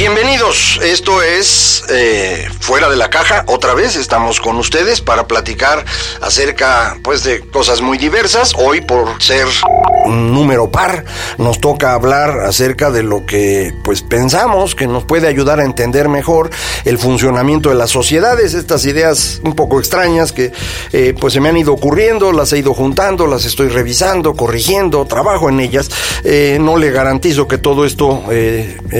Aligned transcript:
Bienvenidos, 0.00 0.80
esto 0.82 1.22
es 1.22 1.84
eh, 1.90 2.48
Fuera 2.60 2.88
de 2.88 2.96
la 2.96 3.10
Caja, 3.10 3.44
otra 3.48 3.74
vez 3.74 3.96
estamos 3.96 4.40
con 4.40 4.56
ustedes 4.56 5.02
para 5.02 5.28
platicar 5.28 5.84
acerca 6.22 6.96
pues 7.02 7.22
de 7.22 7.40
cosas 7.40 7.82
muy 7.82 7.98
diversas. 7.98 8.54
Hoy 8.56 8.80
por 8.80 9.22
ser 9.22 9.46
un 10.06 10.32
número 10.32 10.70
par 10.70 11.04
nos 11.36 11.60
toca 11.60 11.92
hablar 11.92 12.40
acerca 12.46 12.90
de 12.90 13.02
lo 13.02 13.26
que 13.26 13.74
pues 13.84 14.00
pensamos 14.00 14.74
que 14.74 14.86
nos 14.86 15.04
puede 15.04 15.28
ayudar 15.28 15.60
a 15.60 15.64
entender 15.64 16.08
mejor 16.08 16.48
el 16.86 16.96
funcionamiento 16.96 17.68
de 17.68 17.74
las 17.74 17.90
sociedades, 17.90 18.54
estas 18.54 18.86
ideas 18.86 19.42
un 19.44 19.54
poco 19.54 19.78
extrañas 19.78 20.32
que 20.32 20.50
eh, 20.94 21.14
pues 21.20 21.34
se 21.34 21.40
me 21.40 21.50
han 21.50 21.58
ido 21.58 21.74
ocurriendo, 21.74 22.32
las 22.32 22.54
he 22.54 22.58
ido 22.58 22.72
juntando, 22.72 23.26
las 23.26 23.44
estoy 23.44 23.68
revisando, 23.68 24.32
corrigiendo, 24.32 25.04
trabajo 25.04 25.50
en 25.50 25.60
ellas. 25.60 25.90
Eh, 26.24 26.56
no 26.58 26.78
le 26.78 26.90
garantizo 26.90 27.46
que 27.46 27.58
todo 27.58 27.84
esto 27.84 28.24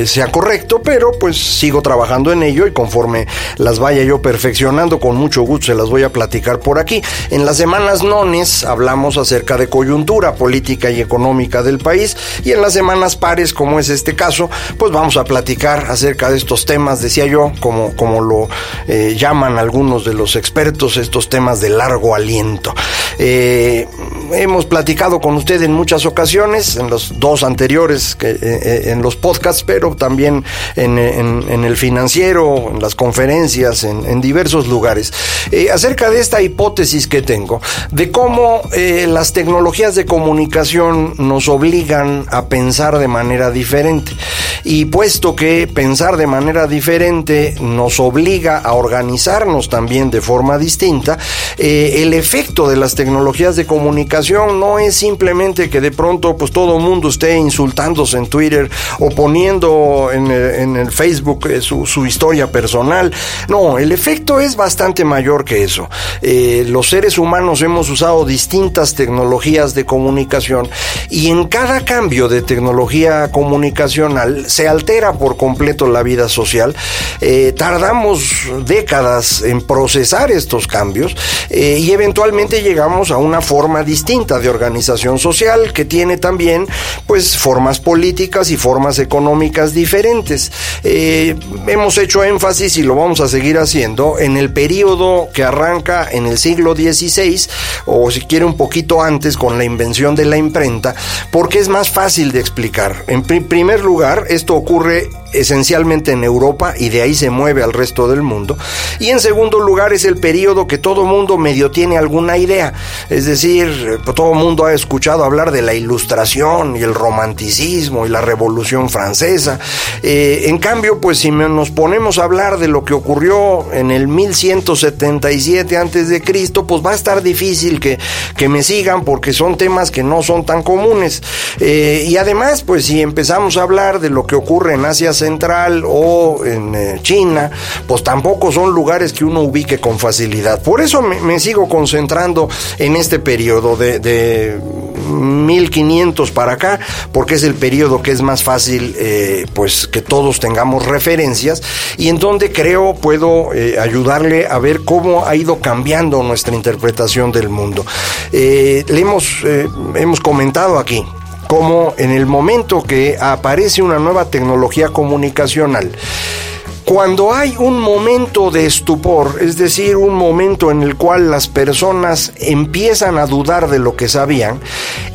sea 0.05 0.31
correcto, 0.31 0.83
pero 0.91 1.13
pues 1.13 1.37
sigo 1.39 1.83
trabajando 1.83 2.33
en 2.33 2.43
ello 2.43 2.67
y 2.67 2.73
conforme 2.73 3.29
las 3.59 3.79
vaya 3.79 4.03
yo 4.03 4.21
perfeccionando, 4.21 4.99
con 4.99 5.15
mucho 5.15 5.43
gusto 5.43 5.67
se 5.67 5.77
las 5.77 5.89
voy 5.89 6.03
a 6.03 6.11
platicar 6.11 6.59
por 6.59 6.81
aquí. 6.81 7.01
En 7.31 7.47
las 7.47 7.59
semanas 7.59 8.03
nones 8.03 8.65
hablamos 8.65 9.17
acerca 9.17 9.57
de 9.57 9.69
coyuntura 9.69 10.35
política 10.35 10.91
y 10.91 11.01
económica 11.01 11.63
del 11.63 11.79
país 11.79 12.17
y 12.43 12.51
en 12.51 12.61
las 12.61 12.73
semanas 12.73 13.15
pares, 13.15 13.55
como 13.55 13.79
es 13.79 13.89
este 13.89 14.17
caso, 14.17 14.51
pues 14.79 14.91
vamos 14.91 15.17
a 15.17 15.23
platicar 15.23 15.87
acerca 15.89 16.29
de 16.29 16.39
estos 16.39 16.67
temas, 16.67 17.01
decía 17.01 17.27
yo, 17.27 17.53
como, 17.61 17.95
como 17.95 18.21
lo 18.21 18.49
eh, 18.89 19.15
llaman 19.17 19.59
algunos 19.59 20.05
de 20.05 20.15
los 20.15 20.35
expertos, 20.35 20.97
estos 20.97 21.29
temas 21.29 21.61
de 21.61 21.69
largo 21.69 22.17
aliento. 22.17 22.75
Eh, 23.17 23.87
hemos 24.33 24.67
platicado 24.67 25.21
con 25.21 25.37
usted 25.37 25.63
en 25.63 25.73
muchas 25.73 26.05
ocasiones, 26.05 26.75
en 26.75 26.91
los 26.91 27.21
dos 27.21 27.45
anteriores, 27.45 28.17
eh, 28.21 28.83
en 28.87 29.03
los 29.03 29.15
podcasts, 29.15 29.63
pero 29.63 29.95
también 29.95 30.45
en, 30.77 30.99
el 30.99 31.77
financiero, 31.77 32.71
en 32.71 32.81
las 32.81 32.95
conferencias, 32.95 33.85
en, 33.85 34.21
diversos 34.21 34.69
lugares, 34.69 35.13
eh, 35.51 35.71
acerca 35.71 36.11
de 36.11 36.21
esta 36.21 36.43
hipótesis 36.43 37.07
que 37.07 37.23
tengo, 37.23 37.61
de 37.91 38.11
cómo 38.11 38.63
eh, 38.73 39.07
las 39.09 39.33
tecnologías 39.33 39.95
de 39.95 40.05
comunicación 40.05 41.15
nos 41.19 41.49
obligan 41.49 42.27
a 42.31 42.47
pensar 42.47 42.99
de 42.99 43.09
manera 43.09 43.51
diferente. 43.51 44.13
Y 44.63 44.87
puesto 44.87 45.35
que 45.35 45.67
pensar 45.67 46.17
de 46.17 46.27
manera 46.27 46.67
diferente 46.67 47.55
nos 47.61 47.99
obliga 47.99 48.59
a 48.59 48.75
organizarnos 48.75 49.69
también 49.69 50.11
de 50.11 50.21
forma 50.21 50.59
distinta, 50.59 51.19
eh, 51.57 52.03
el 52.03 52.13
efecto 52.15 52.69
de 52.69 52.77
las 52.77 52.95
tecnologías 52.95 53.57
de 53.57 53.67
comunicación 53.67 54.61
no 54.61 54.79
es 54.79 54.97
simplemente 54.97 55.71
que 55.71 55.81
de 55.81 55.91
pronto 55.91 56.37
pues 56.37 56.53
todo 56.53 56.79
mundo 56.79 57.09
esté 57.09 57.37
insultándose 57.37 58.19
en 58.19 58.27
Twitter 58.27 58.71
o 58.99 59.11
poniendo 59.11 60.11
en, 60.13 60.31
en 60.61 60.77
el 60.77 60.91
Facebook 60.93 61.47
eh, 61.49 61.61
su, 61.61 61.87
su, 61.87 62.07
historia 62.07 62.51
personal. 62.51 63.13
No, 63.49 63.79
el 63.79 63.93
efecto 63.93 64.41
es 64.41 64.57
bastante 64.57 65.05
mayor 65.05 65.45
que 65.45 65.65
eso. 65.65 65.89
Eh, 66.23 66.65
los 66.69 66.89
seres 66.89 67.19
humanos 67.19 67.63
hemos 67.63 67.89
usado 67.91 68.25
distintas 68.25 68.95
tecnologías 68.95 69.75
de 69.75 69.85
comunicación 69.85 70.69
y 71.09 71.29
en 71.29 71.49
cada 71.49 71.85
cambio 71.85 72.29
de 72.29 72.43
tecnología 72.43 73.31
comunicacional 73.31 74.49
se 74.49 74.69
altera 74.69 75.13
por 75.15 75.37
completo 75.37 75.87
la 75.89 76.03
vida 76.03 76.29
social. 76.29 76.75
Eh, 77.21 77.55
tardamos 77.57 78.23
décadas 78.65 79.43
en 79.43 79.63
procesar 79.63 80.31
estos 80.31 80.67
cambios 80.67 81.15
y 81.51 81.91
eventualmente 81.91 82.63
llegamos 82.63 83.11
a 83.11 83.17
una 83.17 83.41
forma 83.41 83.83
distinta 83.83 84.39
de 84.39 84.49
organización 84.49 85.19
social 85.19 85.73
que 85.73 85.85
tiene 85.85 86.17
también 86.17 86.67
pues 87.07 87.37
formas 87.37 87.81
políticas 87.81 88.51
y 88.51 88.57
formas 88.57 88.99
económicas 88.99 89.75
diferentes. 89.75 90.50
Eh, 90.83 91.37
hemos 91.67 91.99
hecho 91.99 92.25
énfasis 92.25 92.77
y 92.79 92.83
lo 92.83 92.95
vamos 92.95 93.21
a 93.21 93.29
seguir 93.29 93.59
haciendo 93.59 94.19
en 94.19 94.37
el 94.37 94.53
periodo 94.53 95.29
que 95.33 95.45
arranca 95.45 96.09
en 96.11 96.27
el 96.27 96.39
siglo 96.39 96.75
XVI 96.75 97.49
o 97.87 98.11
si 98.11 98.23
quiere 98.23 98.45
un 98.45 98.57
poquito 98.57 99.03
antes 99.03 99.37
con 99.37 99.59
la 99.59 99.65
invención 99.65 100.15
de 100.15 100.25
la 100.25 100.37
imprenta 100.37 100.95
porque 101.31 101.59
es 101.59 101.69
más 101.69 101.91
fácil 101.91 102.33
de 102.33 102.41
explicar. 102.41 103.05
En 103.07 103.23
primer 103.23 103.81
lugar, 103.81 104.25
esto 104.29 104.55
ocurre 104.55 105.11
esencialmente 105.33 106.13
en 106.13 106.25
Europa 106.25 106.75
y 106.77 106.89
de 106.89 107.03
ahí 107.03 107.15
se 107.15 107.31
mueve 107.31 107.63
al 107.63 107.73
resto 107.73 108.09
del 108.09 108.23
mundo. 108.23 108.57
Y 108.99 109.11
en 109.11 109.21
segundo 109.21 109.61
lugar 109.61 109.93
es 109.93 110.05
el 110.05 110.17
periodo 110.17 110.67
que 110.67 110.79
todo 110.79 111.05
mundo 111.05 111.39
medio 111.39 111.71
tiene 111.71 111.97
alguna 111.99 112.37
idea. 112.37 112.73
Es 113.09 113.27
decir, 113.27 114.01
todo 114.15 114.35
mundo 114.35 114.65
ha 114.65 114.75
escuchado 114.75 115.25
hablar 115.25 115.51
de 115.53 115.63
la 115.63 115.75
ilustración 115.75 116.77
y 116.77 116.83
el 116.83 116.95
romanticismo 116.95 118.07
y 118.07 118.09
la 118.09 118.21
revolución 118.21 118.89
francesa. 118.89 119.59
Eh, 120.03 120.40
en 120.49 120.59
cambio, 120.59 121.01
pues 121.01 121.19
si 121.19 121.31
nos 121.31 121.71
ponemos 121.71 122.19
a 122.19 122.25
hablar 122.25 122.59
de 122.59 122.69
lo 122.69 122.85
que 122.85 122.95
ocurrió 122.95 123.73
en 123.73 123.91
el 123.91 124.09
1177 124.09 125.77
antes 125.77 126.09
de 126.09 126.23
Cristo, 126.23 126.67
pues 126.67 126.85
va 126.85 126.93
a 126.93 126.95
estar 126.95 127.23
difícil 127.23 127.81
que, 127.81 127.99
que 128.37 128.49
me 128.49 128.63
sigan 128.63 129.05
porque 129.05 129.33
son 129.33 129.57
temas 129.57 129.91
que 129.91 130.03
no 130.03 130.23
son 130.23 130.45
tan 130.45 130.63
comunes. 130.63 131.23
Eh, 131.59 132.07
y 132.09 132.17
además, 132.17 132.63
pues 132.63 132.87
si 132.87 133.01
empezamos 133.01 133.57
a 133.57 133.63
hablar 133.63 134.01
de 134.01 134.11
lo 134.11 134.27
que 134.27 134.35
ocurre 134.35 134.75
en 134.75 134.85
Asia 134.85 135.13
Central 135.13 135.85
o 135.87 136.45
en 136.45 136.75
eh, 136.75 137.01
China, 137.03 137.51
pues 137.87 138.03
tampoco 138.03 138.53
son 138.53 138.73
lugares 138.73 139.13
que 139.13 139.25
uno 139.25 139.41
ubique 139.41 139.79
con 139.79 139.99
facilidad. 139.99 140.63
Por 140.63 140.81
eso 140.81 141.03
me, 141.03 141.41
sigo 141.41 141.69
concentrando 141.69 142.49
en 142.79 142.97
este 142.97 143.19
periodo 143.19 143.77
de, 143.77 143.99
de 143.99 144.59
1500 145.11 146.31
para 146.31 146.53
acá, 146.53 146.81
porque 147.13 147.35
es 147.35 147.43
el 147.43 147.55
periodo 147.55 148.03
que 148.03 148.11
es 148.11 148.23
más 148.23 148.43
fácil, 148.43 148.95
eh, 148.99 149.47
pues 149.55 149.87
que 149.87 150.03
todos 150.03 150.41
tengamos 150.41 150.87
referencias 150.87 151.63
y 151.99 152.09
en 152.09 152.19
donde 152.19 152.53
creo 152.53 152.95
puedo 152.95 153.53
eh, 153.53 153.79
ayudarle 153.79 154.47
a 154.47 154.59
ver 154.59 154.85
cómo 154.85 155.27
ha 155.27 155.37
ido 155.37 155.61
cambiando 155.61 156.23
nuestra 156.23 156.55
interpretación 156.55 157.33
del 157.33 157.49
mundo. 157.49 157.85
le 158.33 158.85
hemos, 158.89 159.45
hemos 159.95 160.21
comentado 160.21 160.79
aquí 160.79 161.05
como 161.51 161.95
en 161.99 162.13
el 162.13 162.27
momento 162.27 162.81
que 162.81 163.17
aparece 163.21 163.83
una 163.83 163.99
nueva 163.99 164.27
tecnología 164.27 164.91
comunicacional, 164.91 165.91
cuando 166.91 167.33
hay 167.33 167.55
un 167.57 167.79
momento 167.79 168.51
de 168.51 168.67
estupor, 168.67 169.39
es 169.41 169.57
decir, 169.57 169.95
un 169.95 170.13
momento 170.13 170.73
en 170.73 170.83
el 170.83 170.97
cual 170.97 171.31
las 171.31 171.47
personas 171.47 172.33
empiezan 172.35 173.17
a 173.17 173.27
dudar 173.27 173.71
de 173.71 173.79
lo 173.79 173.95
que 173.95 174.09
sabían, 174.09 174.59